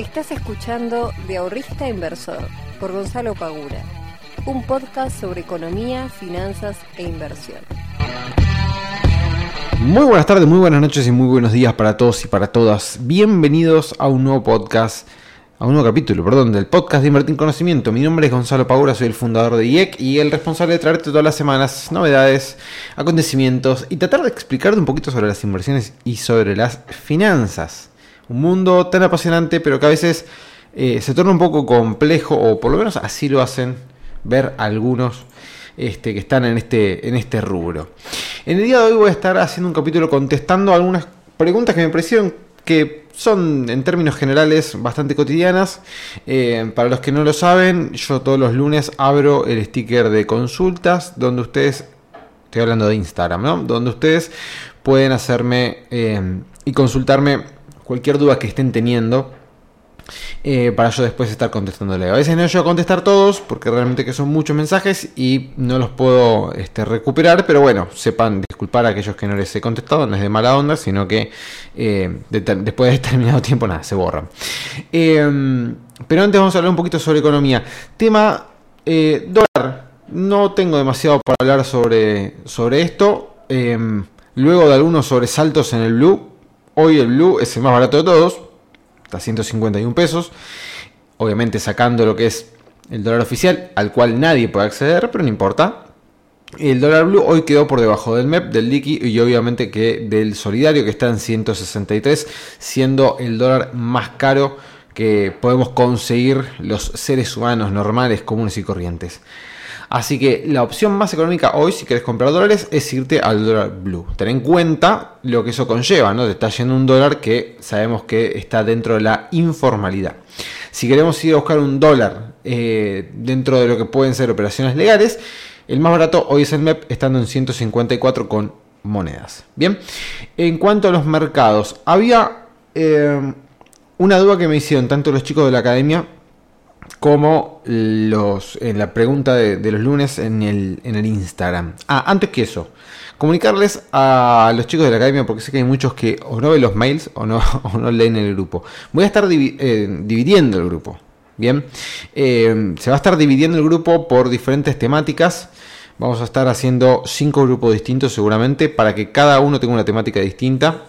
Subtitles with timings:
[0.00, 2.48] Estás escuchando De Ahorrista Inversor
[2.80, 3.84] por Gonzalo Pagura,
[4.46, 7.58] un podcast sobre economía, finanzas e inversión.
[9.78, 13.00] Muy buenas tardes, muy buenas noches y muy buenos días para todos y para todas.
[13.02, 15.06] Bienvenidos a un nuevo podcast,
[15.58, 17.92] a un nuevo capítulo, perdón, del podcast de Invertir en Conocimiento.
[17.92, 21.10] Mi nombre es Gonzalo Pagura, soy el fundador de IEC y el responsable de traerte
[21.10, 22.56] todas las semanas novedades,
[22.96, 27.89] acontecimientos y tratar de explicarte un poquito sobre las inversiones y sobre las finanzas.
[28.30, 30.24] Un mundo tan apasionante, pero que a veces
[30.72, 33.74] eh, se torna un poco complejo, o por lo menos así lo hacen
[34.22, 35.24] ver algunos
[35.76, 37.90] este, que están en este, en este rubro.
[38.46, 41.82] En el día de hoy voy a estar haciendo un capítulo contestando algunas preguntas que
[41.82, 42.32] me parecieron
[42.64, 45.80] que son en términos generales bastante cotidianas.
[46.24, 50.24] Eh, para los que no lo saben, yo todos los lunes abro el sticker de
[50.26, 51.84] consultas donde ustedes,
[52.44, 53.56] estoy hablando de Instagram, ¿no?
[53.64, 54.30] Donde ustedes
[54.84, 56.20] pueden hacerme eh,
[56.64, 57.58] y consultarme
[57.90, 59.32] cualquier duda que estén teniendo.
[60.44, 62.08] Eh, para yo después estar contestándole.
[62.08, 65.76] A veces no yo a contestar todos, porque realmente que son muchos mensajes y no
[65.76, 70.06] los puedo este, recuperar, pero bueno, sepan disculpar a aquellos que no les he contestado,
[70.06, 71.32] no es de mala onda, sino que
[71.74, 74.28] eh, después de determinado tiempo nada, se borran.
[74.92, 75.74] Em,
[76.06, 77.64] pero antes vamos a hablar un poquito sobre economía.
[77.96, 78.46] Tema
[78.86, 79.90] eh, dólar.
[80.06, 83.34] No tengo demasiado para hablar sobre, sobre esto.
[83.48, 84.04] Em,
[84.36, 86.29] luego de algunos sobresaltos en el blue,
[86.74, 88.40] Hoy el Blue es el más barato de todos,
[89.04, 90.32] está a 151 pesos.
[91.16, 92.52] Obviamente sacando lo que es
[92.90, 95.84] el dólar oficial, al cual nadie puede acceder, pero no importa.
[96.58, 100.34] El dólar blue hoy quedó por debajo del MEP, del liqui y obviamente que del
[100.34, 102.26] solidario que está en 163,
[102.58, 104.56] siendo el dólar más caro
[104.94, 109.20] que podemos conseguir los seres humanos normales, comunes y corrientes.
[109.90, 113.72] Así que la opción más económica hoy, si quieres comprar dólares, es irte al dólar
[113.82, 114.06] blue.
[114.14, 116.26] Ten en cuenta lo que eso conlleva, ¿no?
[116.26, 120.14] Te está yendo un dólar que sabemos que está dentro de la informalidad.
[120.70, 124.76] Si queremos ir a buscar un dólar eh, dentro de lo que pueden ser operaciones
[124.76, 125.18] legales,
[125.66, 129.44] el más barato hoy es el MEP, estando en 154 con monedas.
[129.56, 129.76] Bien,
[130.36, 132.46] en cuanto a los mercados, había
[132.76, 133.34] eh,
[133.98, 136.06] una duda que me hicieron tanto los chicos de la academia
[136.98, 141.74] como los, en la pregunta de, los lunes en el, en el, Instagram.
[141.88, 142.68] Ah, antes que eso,
[143.18, 146.50] comunicarles a los chicos de la academia, porque sé que hay muchos que o no
[146.50, 148.64] ven los mails o no, o no leen el grupo.
[148.92, 150.98] Voy a estar eh, dividiendo el grupo.
[151.36, 151.64] Bien,
[152.14, 155.48] eh, se va a estar dividiendo el grupo por diferentes temáticas.
[155.96, 160.20] Vamos a estar haciendo cinco grupos distintos seguramente para que cada uno tenga una temática
[160.20, 160.84] distinta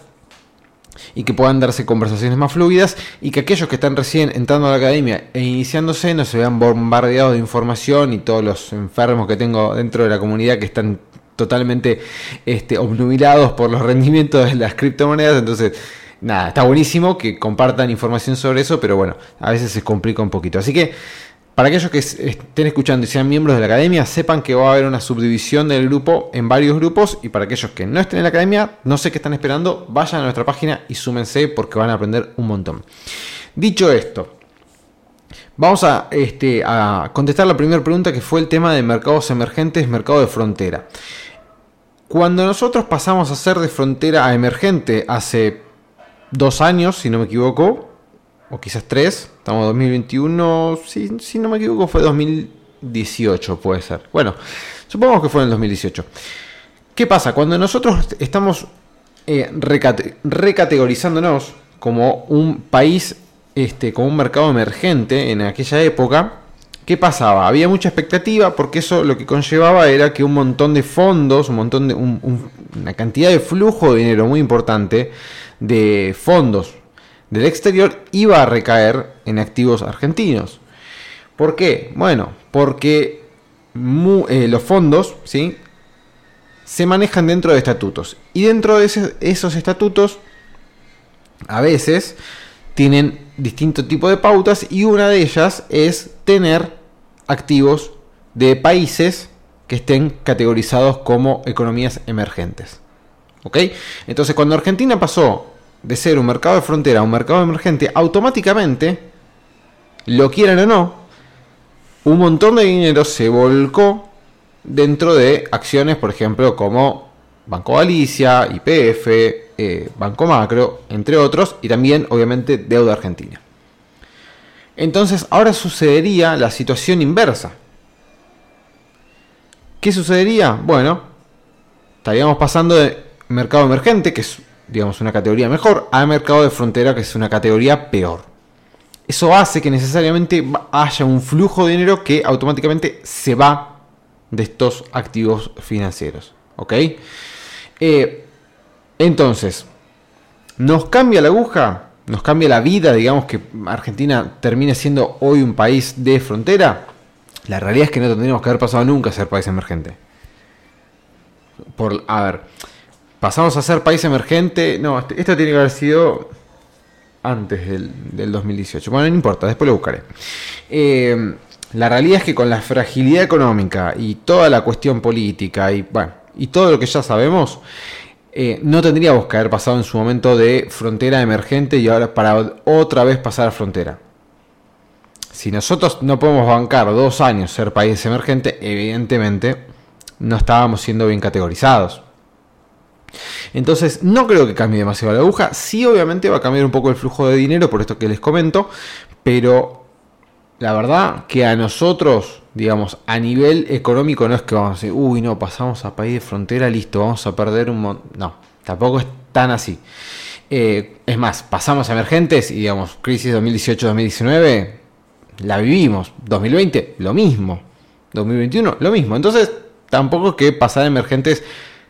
[1.14, 4.70] y que puedan darse conversaciones más fluidas y que aquellos que están recién entrando a
[4.70, 9.36] la academia e iniciándose no se vean bombardeados de información y todos los enfermos que
[9.36, 10.98] tengo dentro de la comunidad que están
[11.36, 12.00] totalmente
[12.46, 15.38] este, obnubilados por los rendimientos de las criptomonedas.
[15.38, 15.72] Entonces,
[16.20, 20.30] nada, está buenísimo que compartan información sobre eso, pero bueno, a veces se complica un
[20.30, 20.58] poquito.
[20.58, 20.92] Así que
[21.54, 24.72] para aquellos que estén escuchando y sean miembros de la academia, sepan que va a
[24.72, 27.18] haber una subdivisión del grupo en varios grupos.
[27.22, 30.22] Y para aquellos que no estén en la academia, no sé qué están esperando, vayan
[30.22, 32.82] a nuestra página y súmense porque van a aprender un montón.
[33.54, 34.38] Dicho esto,
[35.58, 39.86] vamos a, este, a contestar la primera pregunta que fue el tema de mercados emergentes,
[39.86, 40.88] mercado de frontera.
[42.08, 45.62] Cuando nosotros pasamos a ser de frontera a emergente hace
[46.30, 47.91] dos años, si no me equivoco,
[48.52, 49.30] o quizás tres.
[49.38, 54.02] Estamos en 2021, si, no me equivoco fue 2018, puede ser.
[54.12, 54.34] Bueno,
[54.86, 56.04] supongamos que fue en el 2018.
[56.94, 57.32] ¿Qué pasa?
[57.32, 58.66] Cuando nosotros estamos
[59.26, 59.50] eh,
[60.22, 63.16] recategorizándonos como un país,
[63.54, 66.34] este, como un mercado emergente en aquella época,
[66.84, 67.48] ¿qué pasaba?
[67.48, 71.56] Había mucha expectativa porque eso lo que conllevaba era que un montón de fondos, un
[71.56, 75.10] montón de una cantidad de flujo de dinero muy importante
[75.58, 76.81] de fondos
[77.32, 80.60] del exterior iba a recaer en activos argentinos.
[81.34, 81.90] ¿Por qué?
[81.96, 83.24] Bueno, porque
[83.74, 85.56] eh, los fondos ¿sí?
[86.66, 88.18] se manejan dentro de estatutos.
[88.34, 90.18] Y dentro de esos estatutos,
[91.48, 92.16] a veces
[92.74, 96.76] tienen distinto tipo de pautas y una de ellas es tener
[97.28, 97.92] activos
[98.34, 99.30] de países
[99.68, 102.82] que estén categorizados como economías emergentes.
[103.42, 103.56] ¿Ok?
[104.06, 105.51] Entonces, cuando Argentina pasó
[105.82, 108.98] de ser un mercado de frontera un mercado emergente, automáticamente,
[110.06, 110.94] lo quieran o no,
[112.04, 114.08] un montón de dinero se volcó
[114.64, 117.12] dentro de acciones, por ejemplo, como
[117.46, 119.06] Banco Galicia, IPF,
[119.58, 123.40] eh, Banco Macro, entre otros, y también, obviamente, deuda argentina.
[124.76, 127.52] Entonces, ahora sucedería la situación inversa.
[129.80, 130.52] ¿Qué sucedería?
[130.52, 131.02] Bueno,
[131.98, 134.38] estaríamos pasando de mercado emergente, que es
[134.68, 138.24] digamos, una categoría mejor, a mercado de frontera, que es una categoría peor.
[139.06, 143.80] eso hace que necesariamente haya un flujo de dinero que automáticamente se va
[144.30, 146.34] de estos activos financieros.
[146.56, 146.72] ¿Ok?
[147.80, 148.24] Eh,
[148.98, 149.66] entonces,
[150.58, 151.88] ¿nos cambia la aguja?
[152.06, 152.92] ¿Nos cambia la vida?
[152.92, 156.86] Digamos que Argentina termine siendo hoy un país de frontera.
[157.48, 159.96] La realidad es que no tendríamos que haber pasado nunca a ser país emergente.
[161.76, 162.40] Por, a ver,
[163.22, 164.80] pasamos a ser país emergente.
[164.80, 166.28] No, este, esto tiene que haber sido
[167.22, 168.90] antes del, 2018.
[168.90, 170.02] Bueno, no importa, después lo buscaré.
[170.68, 171.36] Eh,
[171.74, 176.12] la realidad es que con la fragilidad económica y toda la cuestión política y, bueno,
[176.34, 177.60] y todo lo que ya sabemos,
[178.32, 182.54] eh, no tendríamos que haber pasado en su momento de frontera emergente y ahora para
[182.64, 184.00] otra vez pasar a frontera.
[185.30, 189.58] Si nosotros no podemos bancar dos años ser país emergente, evidentemente
[190.18, 192.02] no estábamos siendo bien categorizados.
[193.54, 195.52] Entonces, no creo que cambie demasiado la aguja.
[195.52, 198.20] Sí, obviamente va a cambiar un poco el flujo de dinero, por esto que les
[198.20, 198.70] comento.
[199.22, 199.84] Pero
[200.58, 204.92] la verdad que a nosotros, digamos, a nivel económico no es que vamos a decir,
[204.92, 208.10] uy, no, pasamos a país de frontera, listo, vamos a perder un montón.
[208.16, 208.34] No,
[208.64, 209.78] tampoco es tan así.
[210.48, 214.70] Eh, es más, pasamos a emergentes y, digamos, crisis 2018-2019,
[215.38, 216.12] la vivimos.
[216.24, 217.62] 2020, lo mismo.
[218.12, 219.16] 2021, lo mismo.
[219.16, 219.50] Entonces,
[219.90, 221.42] tampoco es que pasar a emergentes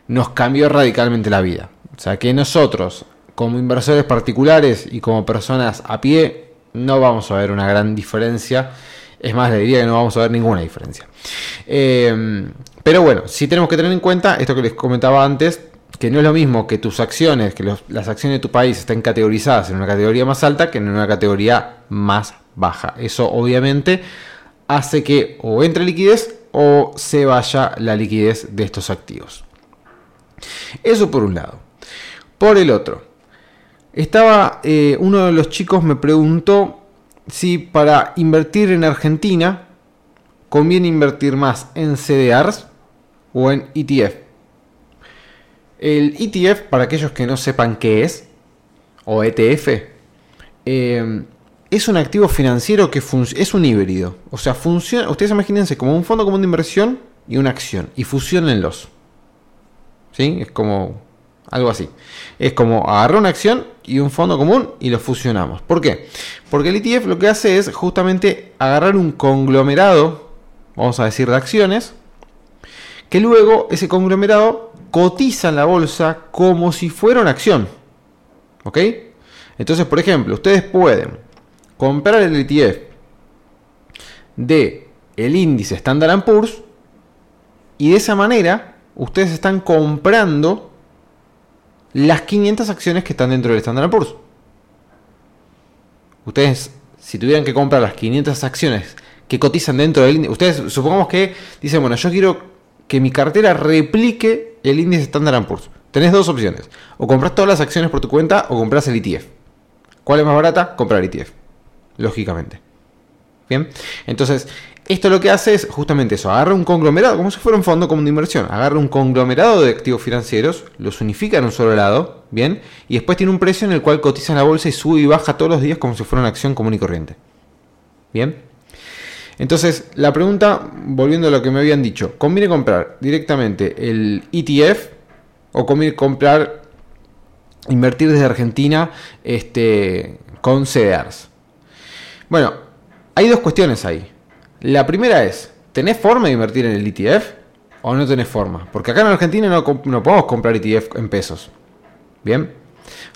[0.07, 1.69] nos cambió radicalmente la vida.
[1.95, 3.05] O sea que nosotros,
[3.35, 8.71] como inversores particulares y como personas a pie, no vamos a ver una gran diferencia.
[9.19, 11.07] Es más, le diría que no vamos a ver ninguna diferencia.
[11.65, 12.45] Eh,
[12.83, 15.61] pero bueno, sí tenemos que tener en cuenta esto que les comentaba antes,
[15.97, 19.01] que no es lo mismo que tus acciones, que las acciones de tu país estén
[19.01, 22.95] categorizadas en una categoría más alta que en una categoría más baja.
[22.97, 24.03] Eso obviamente
[24.67, 29.45] hace que o entre liquidez o se vaya la liquidez de estos activos.
[30.83, 31.59] Eso por un lado.
[32.37, 33.03] Por el otro,
[33.93, 36.81] estaba eh, uno de los chicos me preguntó
[37.27, 39.67] si para invertir en Argentina
[40.49, 42.67] conviene invertir más en CDRs
[43.33, 44.15] o en ETF.
[45.79, 48.27] El ETF, para aquellos que no sepan qué es,
[49.05, 49.67] o ETF,
[50.65, 51.23] eh,
[51.69, 54.15] es un activo financiero que es un híbrido.
[54.29, 58.03] O sea, funciona, ustedes imagínense como un fondo común de inversión y una acción, y
[58.03, 58.89] fusionenlos.
[60.13, 60.37] ¿Sí?
[60.39, 61.01] Es como
[61.49, 61.89] algo así.
[62.39, 65.61] Es como agarrar una acción y un fondo común y lo fusionamos.
[65.61, 66.07] ¿Por qué?
[66.49, 70.29] Porque el ETF lo que hace es justamente agarrar un conglomerado,
[70.75, 71.93] vamos a decir, de acciones,
[73.09, 77.67] que luego ese conglomerado cotiza en la bolsa como si fuera una acción.
[78.63, 78.79] ¿Ok?
[79.57, 81.19] Entonces, por ejemplo, ustedes pueden
[81.77, 82.77] comprar el ETF
[84.35, 86.61] de el índice Standard Poor's
[87.77, 90.71] y de esa manera ustedes están comprando
[91.93, 94.15] las 500 acciones que están dentro del Standard Poor's.
[96.25, 98.95] Ustedes, si tuvieran que comprar las 500 acciones
[99.27, 102.41] que cotizan dentro del índice, ustedes supongamos que dicen, bueno, yo quiero
[102.87, 105.69] que mi cartera replique el índice Standard Poor's.
[105.91, 106.69] Tenés dos opciones.
[106.97, 109.25] O compras todas las acciones por tu cuenta o compras el ETF.
[110.03, 110.75] ¿Cuál es más barata?
[110.75, 111.31] Comprar ETF.
[111.97, 112.59] Lógicamente.
[113.47, 113.69] Bien.
[114.07, 114.47] Entonces,
[114.87, 117.87] esto lo que hace es justamente eso, agarra un conglomerado, como si fuera un fondo
[117.87, 122.23] común de inversión, agarra un conglomerado de activos financieros, los unifica en un solo lado,
[122.31, 122.61] ¿bien?
[122.89, 125.05] Y después tiene un precio en el cual cotiza en la bolsa y sube y
[125.05, 127.15] baja todos los días como si fuera una acción común y corriente.
[128.13, 128.35] ¿Bien?
[129.39, 134.89] Entonces, la pregunta, volviendo a lo que me habían dicho, ¿conviene comprar directamente el ETF
[135.53, 136.61] o conviene comprar,
[137.69, 138.91] invertir desde Argentina
[139.23, 141.29] este, con CDRs?
[142.29, 142.53] Bueno,
[143.15, 144.12] hay dos cuestiones ahí.
[144.63, 147.31] La primera es, ¿tenés forma de invertir en el ETF
[147.81, 148.65] o no tenés forma?
[148.71, 149.63] Porque acá en Argentina no,
[150.01, 151.51] podemos comprar ETF en pesos.
[152.23, 152.49] Bien.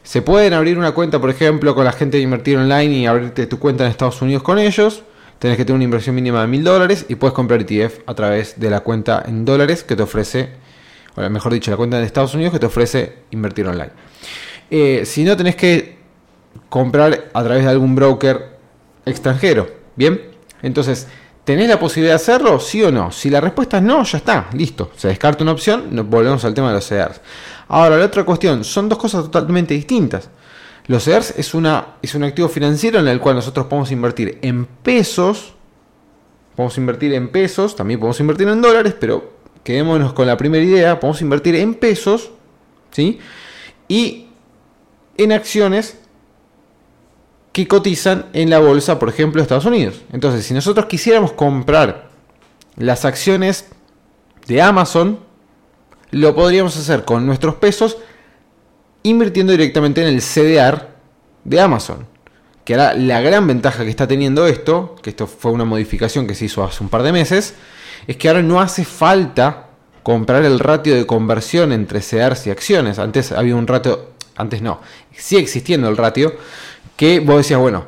[0.03, 3.47] Se pueden abrir una cuenta, por ejemplo, con la gente de invertir online y abrirte
[3.47, 5.03] tu cuenta en Estados Unidos con ellos.
[5.39, 8.59] Tenés que tener una inversión mínima de mil dólares y puedes comprar ETF a través
[8.59, 10.49] de la cuenta en dólares que te ofrece,
[11.15, 13.91] o mejor dicho, la cuenta de Estados Unidos que te ofrece invertir online.
[14.69, 15.97] Eh, si no, tenés que
[16.67, 18.57] comprar a través de algún broker
[19.05, 19.69] extranjero.
[19.95, 20.19] Bien,
[20.61, 21.07] entonces
[21.47, 22.59] ¿Tenés la posibilidad de hacerlo?
[22.59, 23.09] ¿Sí o no?
[23.09, 24.91] Si la respuesta es no, ya está, listo.
[24.97, 27.21] Se descarta una opción, volvemos al tema de los CEDARs.
[27.69, 30.29] Ahora, la otra cuestión, son dos cosas totalmente distintas.
[30.87, 34.65] Los CEDARs es, una, es un activo financiero en el cual nosotros podemos invertir en
[34.65, 35.53] pesos,
[36.57, 39.31] podemos invertir en pesos, también podemos invertir en dólares, pero
[39.63, 42.29] quedémonos con la primera idea, podemos invertir en pesos,
[42.91, 43.19] ¿sí?
[43.87, 44.27] Y
[45.15, 45.97] en acciones
[47.57, 50.03] que cotizan en la bolsa, por ejemplo, de Estados Unidos.
[50.13, 52.07] Entonces, si nosotros quisiéramos comprar
[52.75, 53.65] las acciones
[54.45, 55.17] de Amazon,
[56.11, 57.97] lo podríamos hacer con nuestros pesos
[59.01, 60.89] invirtiendo directamente en el CDR
[61.45, 62.05] de Amazon,
[62.63, 66.35] que ahora la gran ventaja que está teniendo esto, que esto fue una modificación que
[66.35, 67.55] se hizo hace un par de meses,
[68.05, 69.69] es que ahora no hace falta
[70.03, 72.99] comprar el ratio de conversión entre CEDARS y acciones.
[72.99, 74.79] Antes había un ratio, antes no,
[75.11, 76.35] sigue existiendo el ratio,
[76.97, 77.85] que vos decías, bueno,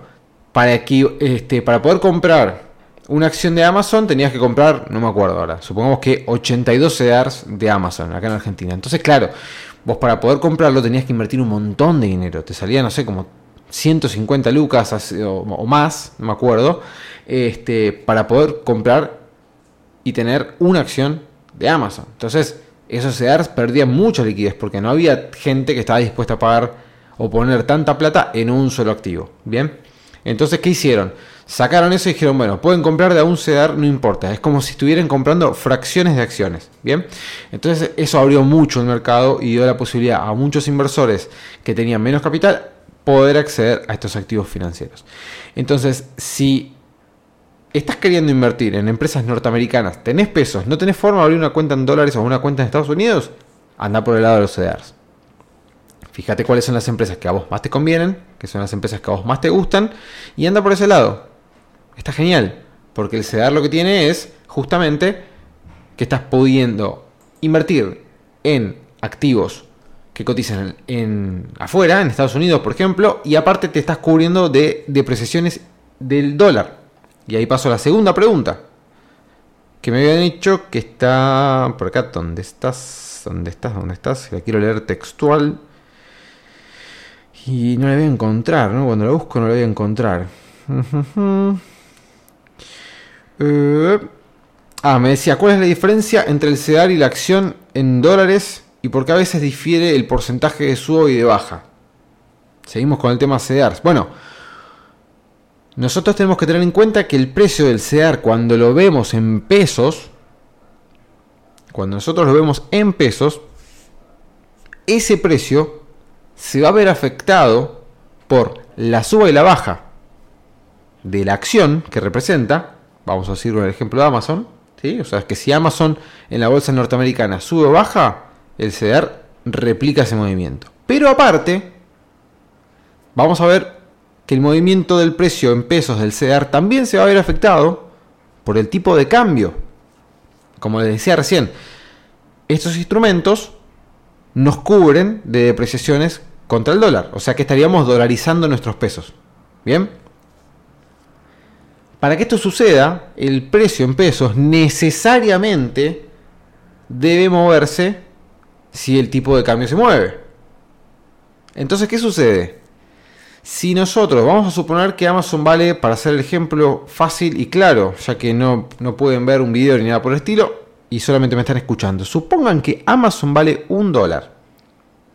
[0.54, 2.70] para, este, para poder comprar
[3.10, 7.46] una acción de Amazon tenías que comprar, no me acuerdo ahora, supongamos que 82 CEDARS
[7.48, 8.74] de Amazon acá en Argentina.
[8.74, 9.30] Entonces, claro,
[9.84, 12.44] vos para poder comprarlo tenías que invertir un montón de dinero.
[12.44, 13.26] Te salía, no sé, como
[13.70, 16.82] 150 lucas o, más, no me acuerdo,
[17.26, 19.20] este, para poder comprar
[20.04, 21.22] y tener una acción
[21.58, 22.06] de Amazon.
[22.12, 26.89] Entonces, esos CEDARs perdían mucha liquidez porque no había gente que estaba dispuesta a pagar
[27.20, 29.30] o poner tanta plata en un solo activo.
[29.46, 29.78] Bien,
[30.26, 31.14] entonces, ¿qué hicieron?
[31.46, 34.32] Sacaron eso y dijeron, bueno, pueden comprar de a un CEDAR, no importa.
[34.32, 36.70] Es como si estuvieran comprando fracciones de acciones.
[36.82, 37.06] Bien,
[37.52, 41.30] entonces eso abrió mucho el mercado y dio la posibilidad a muchos inversores
[41.64, 42.70] que tenían menos capital
[43.04, 45.04] poder acceder a estos activos financieros.
[45.56, 46.74] Entonces, si
[47.74, 51.74] estás queriendo invertir en empresas norteamericanas, tenés pesos, no tenés forma de abrir una cuenta
[51.74, 53.32] en dólares o una cuenta en Estados Unidos,
[53.78, 54.99] anda por el lado de los CDRs.
[56.12, 59.02] Fíjate cuáles son las empresas que a vos más te convienen, que son las empresas
[59.02, 59.92] que a vos más te gustan,
[60.36, 61.28] y anda por ese lado.
[61.96, 62.64] Está genial,
[62.94, 65.24] porque el CDR lo que tiene es justamente
[65.96, 67.08] que estás pudiendo
[67.42, 68.04] invertir
[68.44, 69.66] en activos
[70.14, 74.84] que cotizan en, afuera, en Estados Unidos, por ejemplo, y aparte te estás cubriendo de
[74.88, 75.62] depreciaciones
[76.00, 76.80] del dólar.
[77.28, 78.60] Y ahí paso a la segunda pregunta.
[79.82, 82.04] Que me habían dicho que está por acá.
[82.12, 83.22] ¿Dónde estás?
[83.24, 83.74] ¿Dónde estás?
[83.76, 84.32] ¿Dónde estás?
[84.32, 85.60] La quiero leer textual.
[87.46, 88.86] Y no la voy a encontrar, ¿no?
[88.86, 90.28] Cuando la busco no la voy a encontrar.
[93.42, 93.98] Eh,
[94.84, 98.66] ah, me decía, ¿cuál es la diferencia entre el CEDAR y la acción en dólares
[98.82, 101.64] y por qué a veces difiere el porcentaje de subo y de baja.
[102.66, 103.80] Seguimos con el tema CEDAR.
[103.84, 104.08] Bueno,
[105.76, 109.42] nosotros tenemos que tener en cuenta que el precio del CEDAR cuando lo vemos en
[109.42, 110.10] pesos,
[111.72, 113.42] cuando nosotros lo vemos en pesos,
[114.88, 115.84] ese precio
[116.40, 117.84] se va a ver afectado
[118.28, 119.82] por la suba y la baja
[121.04, 124.48] de la acción que representa, vamos a decir con el ejemplo de Amazon,
[124.82, 125.00] ¿sí?
[125.02, 128.26] o sea, que si Amazon en la bolsa norteamericana sube o baja,
[128.58, 130.68] el CEDAR replica ese movimiento.
[130.88, 131.74] Pero aparte,
[133.16, 133.74] vamos a ver
[134.26, 137.90] que el movimiento del precio en pesos del CEDAR también se va a ver afectado
[138.46, 139.54] por el tipo de cambio.
[140.60, 141.52] Como les decía recién,
[142.48, 143.54] estos instrumentos
[144.34, 147.12] nos cubren de depreciaciones contra el dólar.
[147.14, 149.14] O sea que estaríamos dolarizando nuestros pesos.
[149.64, 149.88] ¿Bien?
[152.00, 156.10] Para que esto suceda, el precio en pesos necesariamente
[156.90, 158.00] debe moverse
[158.72, 160.20] si el tipo de cambio se mueve.
[161.54, 162.60] Entonces, ¿qué sucede?
[163.44, 167.94] Si nosotros vamos a suponer que Amazon vale, para hacer el ejemplo fácil y claro,
[167.96, 171.36] ya que no, no pueden ver un video ni nada por el estilo, y solamente
[171.36, 174.34] me están escuchando, supongan que Amazon vale un dólar.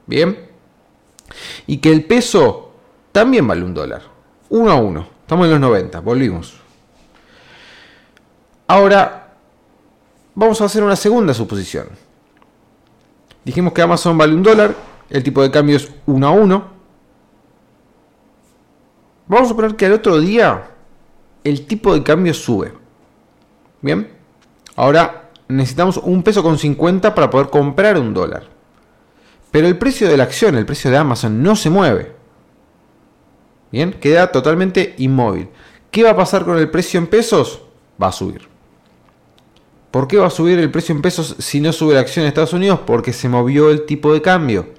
[0.07, 0.54] Bien.
[1.67, 2.73] Y que el peso
[3.13, 4.03] también vale un dólar.
[4.51, 5.07] Uno a uno.
[5.23, 6.55] Estamos en los 90, volvimos.
[8.67, 9.35] Ahora,
[10.35, 11.89] vamos a hacer una segunda suposición.
[13.45, 14.75] Dijimos que Amazon vale un dólar,
[15.11, 16.75] el tipo de cambio es 1 a 1.
[19.27, 20.71] Vamos a suponer que al otro día
[21.45, 22.73] el tipo de cambio sube.
[23.81, 24.11] Bien,
[24.77, 28.54] ahora necesitamos un peso con 50 para poder comprar un dólar.
[29.55, 32.11] Pero el precio de la acción, el precio de Amazon, no se mueve.
[33.71, 35.49] Bien, queda totalmente inmóvil.
[35.93, 37.63] ¿Qué va a pasar con el precio en pesos?
[38.03, 38.49] Va a subir.
[39.93, 42.31] ¿Por qué va a subir el precio en pesos si no sube la acción en
[42.31, 42.81] Estados Unidos?
[42.85, 44.71] Porque se movió el tipo de cambio.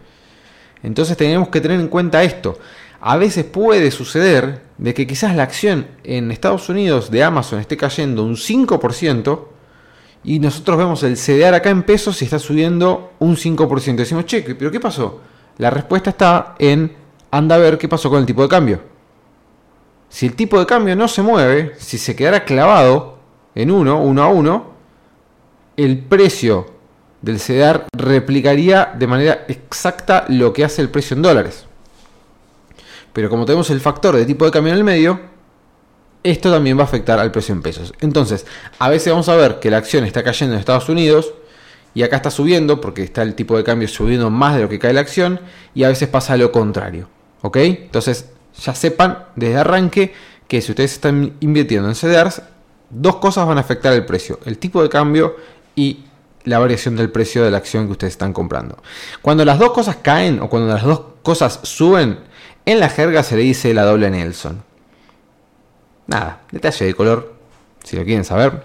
[0.84, 2.60] Entonces tenemos que tener en cuenta esto.
[3.00, 7.78] A veces puede suceder de que quizás la acción en Estados Unidos de Amazon esté
[7.78, 9.55] cayendo un 5%
[10.26, 13.96] y nosotros vemos el CDR acá en pesos y está subiendo un 5%.
[13.96, 15.22] Decimos, che, pero ¿qué pasó?
[15.58, 16.94] La respuesta está en
[17.32, 18.82] anda a ver qué pasó con el tipo de cambio.
[20.10, 23.20] Si el tipo de cambio no se mueve, si se quedara clavado
[23.54, 24.72] en 1, 1 a 1,
[25.78, 26.74] el precio
[27.22, 31.66] del CEDAR replicaría de manera exacta lo que hace el precio en dólares.
[33.14, 35.20] Pero como tenemos el factor de tipo de cambio en el medio,
[36.26, 37.94] esto también va a afectar al precio en pesos.
[38.02, 38.48] Entonces,
[38.80, 41.34] a veces vamos a ver que la acción está cayendo en Estados Unidos
[41.94, 44.80] y acá está subiendo porque está el tipo de cambio subiendo más de lo que
[44.80, 45.40] cae la acción
[45.76, 47.08] y a veces pasa lo contrario.
[47.44, 47.58] ¿Ok?
[47.58, 50.14] Entonces, ya sepan desde arranque
[50.48, 52.42] que si ustedes están invirtiendo en CDRs,
[52.90, 55.36] dos cosas van a afectar el precio, el tipo de cambio
[55.76, 56.06] y
[56.44, 58.82] la variación del precio de la acción que ustedes están comprando.
[59.22, 62.18] Cuando las dos cosas caen o cuando las dos cosas suben,
[62.66, 64.64] en la jerga se le dice la doble Nelson.
[66.08, 67.34] Nada, detalle de color,
[67.84, 68.64] si lo quieren saber.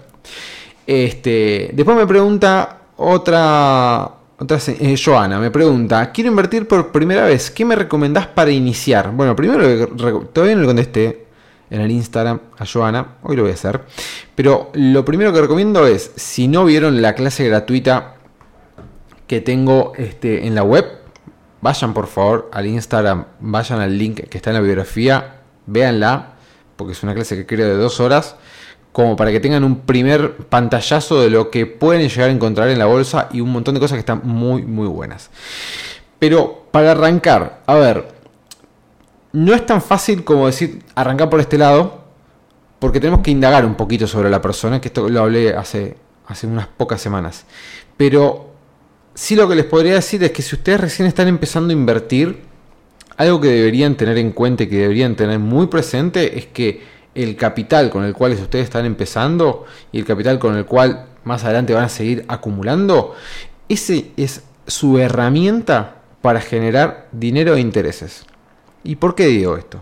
[0.85, 7.51] Este, después me pregunta otra, otra eh, Joana, me pregunta, quiero invertir por primera vez,
[7.51, 9.11] ¿qué me recomendás para iniciar?
[9.11, 9.87] Bueno, primero
[10.33, 11.25] todavía no le contesté
[11.69, 13.81] en el Instagram a Joana, hoy lo voy a hacer,
[14.35, 18.15] pero lo primero que recomiendo es, si no vieron la clase gratuita
[19.27, 20.85] que tengo este, en la web,
[21.61, 26.33] vayan por favor al Instagram, vayan al link que está en la biografía, véanla,
[26.81, 28.35] porque es una clase que creo de dos horas
[28.91, 32.79] como para que tengan un primer pantallazo de lo que pueden llegar a encontrar en
[32.79, 35.29] la bolsa y un montón de cosas que están muy, muy buenas.
[36.19, 38.07] Pero para arrancar, a ver,
[39.31, 42.01] no es tan fácil como decir arrancar por este lado,
[42.79, 45.95] porque tenemos que indagar un poquito sobre la persona, que esto lo hablé hace,
[46.27, 47.45] hace unas pocas semanas.
[47.95, 48.51] Pero
[49.13, 52.50] sí lo que les podría decir es que si ustedes recién están empezando a invertir,
[53.17, 56.81] algo que deberían tener en cuenta y que deberían tener muy presente es que
[57.13, 61.43] el capital con el cual ustedes están empezando y el capital con el cual más
[61.43, 63.15] adelante van a seguir acumulando,
[63.69, 68.25] ese es su herramienta para generar dinero e intereses.
[68.83, 69.81] ¿Y por qué digo esto?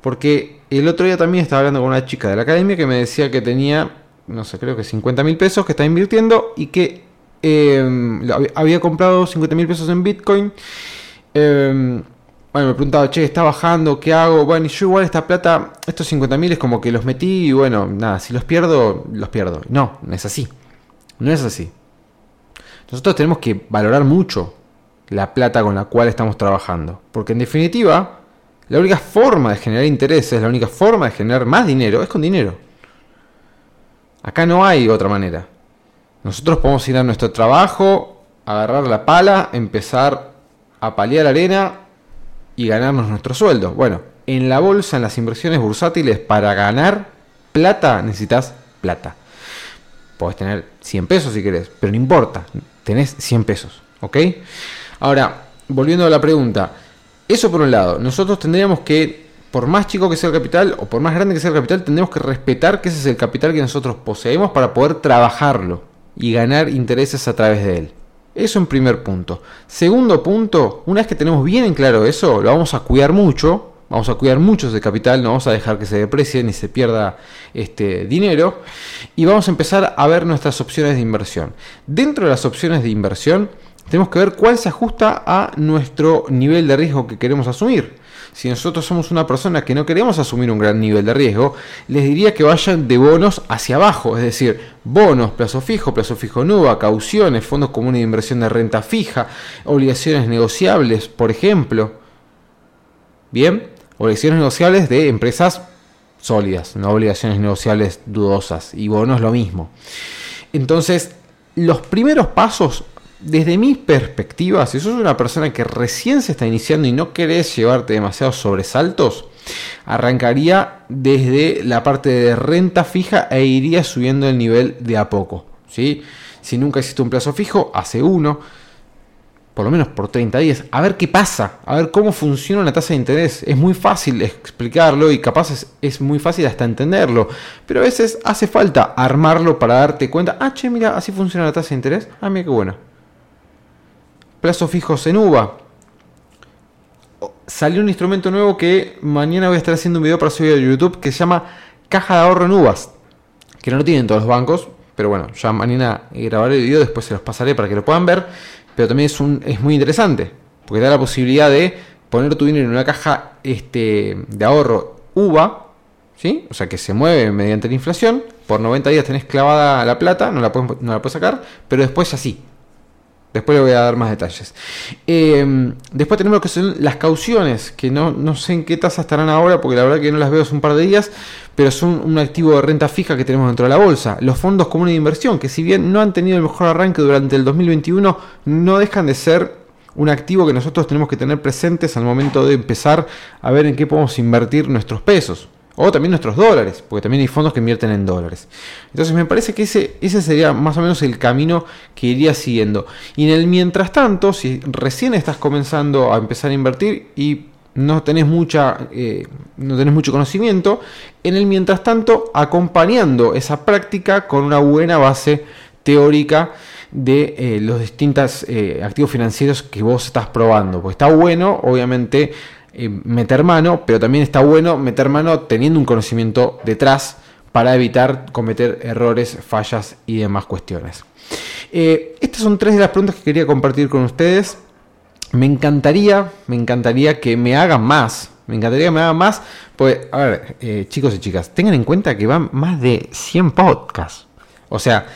[0.00, 2.96] Porque el otro día también estaba hablando con una chica de la academia que me
[2.96, 3.90] decía que tenía,
[4.26, 7.02] no sé, creo que 50 mil pesos que está invirtiendo y que
[7.42, 8.20] eh,
[8.54, 10.52] había comprado 50 mil pesos en Bitcoin.
[11.34, 12.02] Eh,
[12.52, 14.46] bueno, me preguntaba, che, está bajando, ¿qué hago?
[14.46, 17.52] Bueno, y yo igual esta plata, estos 50 mil es como que los metí y
[17.52, 19.60] bueno, nada, si los pierdo, los pierdo.
[19.68, 20.48] No, no es así.
[21.18, 21.70] No es así.
[22.90, 24.54] Nosotros tenemos que valorar mucho
[25.08, 27.02] la plata con la cual estamos trabajando.
[27.12, 28.20] Porque en definitiva,
[28.68, 32.22] la única forma de generar intereses, la única forma de generar más dinero es con
[32.22, 32.56] dinero.
[34.22, 35.46] Acá no hay otra manera.
[36.24, 40.32] Nosotros podemos ir a nuestro trabajo, agarrar la pala, empezar
[40.80, 41.87] a paliar arena
[42.58, 43.70] y ganarnos nuestro sueldo.
[43.70, 47.06] Bueno, en la bolsa, en las inversiones bursátiles, para ganar
[47.52, 49.14] plata necesitas plata.
[50.18, 52.44] Podés tener 100 pesos si querés, pero no importa,
[52.82, 54.16] tenés 100 pesos, ¿ok?
[54.98, 56.72] Ahora, volviendo a la pregunta,
[57.28, 60.86] eso por un lado, nosotros tendríamos que, por más chico que sea el capital o
[60.86, 63.52] por más grande que sea el capital, tendríamos que respetar que ese es el capital
[63.52, 65.84] que nosotros poseemos para poder trabajarlo
[66.16, 67.92] y ganar intereses a través de él.
[68.34, 69.42] Eso en primer punto.
[69.66, 73.72] Segundo punto, una vez que tenemos bien en claro eso, lo vamos a cuidar mucho.
[73.90, 76.68] Vamos a cuidar mucho ese capital, no vamos a dejar que se deprecie ni se
[76.68, 77.16] pierda
[77.54, 78.60] este dinero.
[79.16, 81.54] Y vamos a empezar a ver nuestras opciones de inversión.
[81.86, 83.48] Dentro de las opciones de inversión,
[83.88, 87.94] tenemos que ver cuál se ajusta a nuestro nivel de riesgo que queremos asumir
[88.32, 91.54] si nosotros somos una persona que no queremos asumir un gran nivel de riesgo,
[91.88, 96.44] les diría que vayan de bonos hacia abajo, es decir, bonos, plazo fijo, plazo fijo
[96.44, 99.28] nueva, cauciones, fondos comunes de inversión de renta fija,
[99.64, 101.92] obligaciones negociables, por ejemplo.
[103.30, 105.62] Bien, obligaciones negociables de empresas
[106.20, 109.70] sólidas, no obligaciones negociables dudosas, y bonos lo mismo.
[110.52, 111.12] Entonces,
[111.54, 112.84] los primeros pasos
[113.20, 117.54] desde mi perspectiva, si sos una persona que recién se está iniciando y no querés
[117.56, 119.24] llevarte demasiados sobresaltos,
[119.86, 125.46] arrancaría desde la parte de renta fija e iría subiendo el nivel de a poco.
[125.68, 126.02] ¿sí?
[126.40, 128.38] Si nunca hiciste un plazo fijo, hace uno,
[129.52, 132.72] por lo menos por 30 días, a ver qué pasa, a ver cómo funciona la
[132.72, 133.42] tasa de interés.
[133.42, 137.28] Es muy fácil explicarlo y capaz es, es, muy fácil hasta entenderlo,
[137.66, 141.52] pero a veces hace falta armarlo para darte cuenta, ah, che, mira, así funciona la
[141.52, 142.87] tasa de interés, ah, mira qué bueno
[144.40, 145.58] plazos fijos en UVA.
[147.46, 150.56] Salió un instrumento nuevo que mañana voy a estar haciendo un video para subir a
[150.56, 151.44] YouTube que se llama
[151.88, 152.90] Caja de Ahorro en UVAs.
[153.62, 157.06] Que no lo tienen todos los bancos, pero bueno, ya mañana grabaré el video, después
[157.06, 158.26] se los pasaré para que lo puedan ver.
[158.76, 160.30] Pero también es, un, es muy interesante,
[160.64, 161.76] porque da la posibilidad de
[162.10, 165.66] poner tu dinero en una caja este, de ahorro UVA,
[166.16, 166.46] ¿sí?
[166.50, 168.22] o sea que se mueve mediante la inflación.
[168.46, 171.82] Por 90 días tenés clavada la plata, no la puedes, no la puedes sacar, pero
[171.82, 172.40] después así,
[173.32, 174.54] Después le voy a dar más detalles.
[175.06, 179.02] Eh, después tenemos lo que son las cauciones, que no, no sé en qué tasa
[179.02, 181.10] estarán ahora, porque la verdad que no las veo hace un par de días,
[181.54, 184.16] pero son un activo de renta fija que tenemos dentro de la bolsa.
[184.20, 187.36] Los fondos comunes de inversión, que si bien no han tenido el mejor arranque durante
[187.36, 189.58] el 2021, no dejan de ser
[189.94, 193.06] un activo que nosotros tenemos que tener presentes al momento de empezar
[193.42, 195.48] a ver en qué podemos invertir nuestros pesos.
[195.80, 198.48] O también nuestros dólares, porque también hay fondos que invierten en dólares.
[198.90, 202.84] Entonces me parece que ese, ese sería más o menos el camino que iría siguiendo.
[203.14, 208.02] Y en el mientras tanto, si recién estás comenzando a empezar a invertir y no
[208.02, 209.24] tenés, mucha, eh,
[209.56, 210.80] no tenés mucho conocimiento,
[211.22, 215.44] en el mientras tanto acompañando esa práctica con una buena base
[215.84, 216.54] teórica
[216.90, 220.82] de eh, los distintos eh, activos financieros que vos estás probando.
[220.82, 222.32] Pues está bueno, obviamente,
[222.72, 227.16] eh, meter mano, pero también está bueno meter mano teniendo un conocimiento detrás
[227.52, 231.04] para evitar cometer errores, fallas y demás cuestiones.
[231.72, 234.58] Eh, estas son tres de las preguntas que quería compartir con ustedes.
[235.32, 238.30] Me encantaría, me encantaría que me hagan más.
[238.46, 239.42] Me encantaría que me hagan más.
[239.76, 243.50] Pues, a ver, eh, chicos y chicas, tengan en cuenta que van más de 100
[243.52, 244.26] podcasts.
[244.68, 245.06] O sea,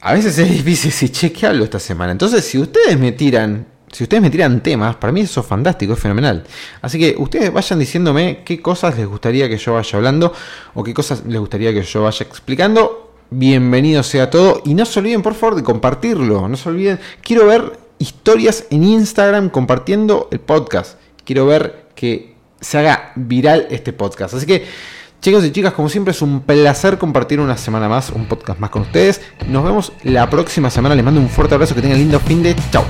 [0.00, 2.12] a veces es difícil decir, che, ¿qué hablo esta semana?
[2.12, 5.92] Entonces, si ustedes me tiran, si ustedes me tiran temas, para mí eso es fantástico,
[5.92, 6.44] es fenomenal.
[6.80, 10.32] Así que ustedes vayan diciéndome qué cosas les gustaría que yo vaya hablando
[10.74, 14.62] o qué cosas les gustaría que yo vaya explicando bienvenido sea todo.
[14.64, 16.48] Y no se olviden, por favor, de compartirlo.
[16.48, 17.00] No se olviden.
[17.22, 20.98] Quiero ver historias en Instagram compartiendo el podcast.
[21.24, 24.34] Quiero ver que se haga viral este podcast.
[24.34, 24.66] Así que,
[25.20, 28.70] chicos y chicas, como siempre, es un placer compartir una semana más, un podcast más
[28.70, 29.20] con ustedes.
[29.48, 30.94] Nos vemos la próxima semana.
[30.94, 31.74] Les mando un fuerte abrazo.
[31.74, 32.54] Que tengan lindo fin de.
[32.70, 32.84] Chao.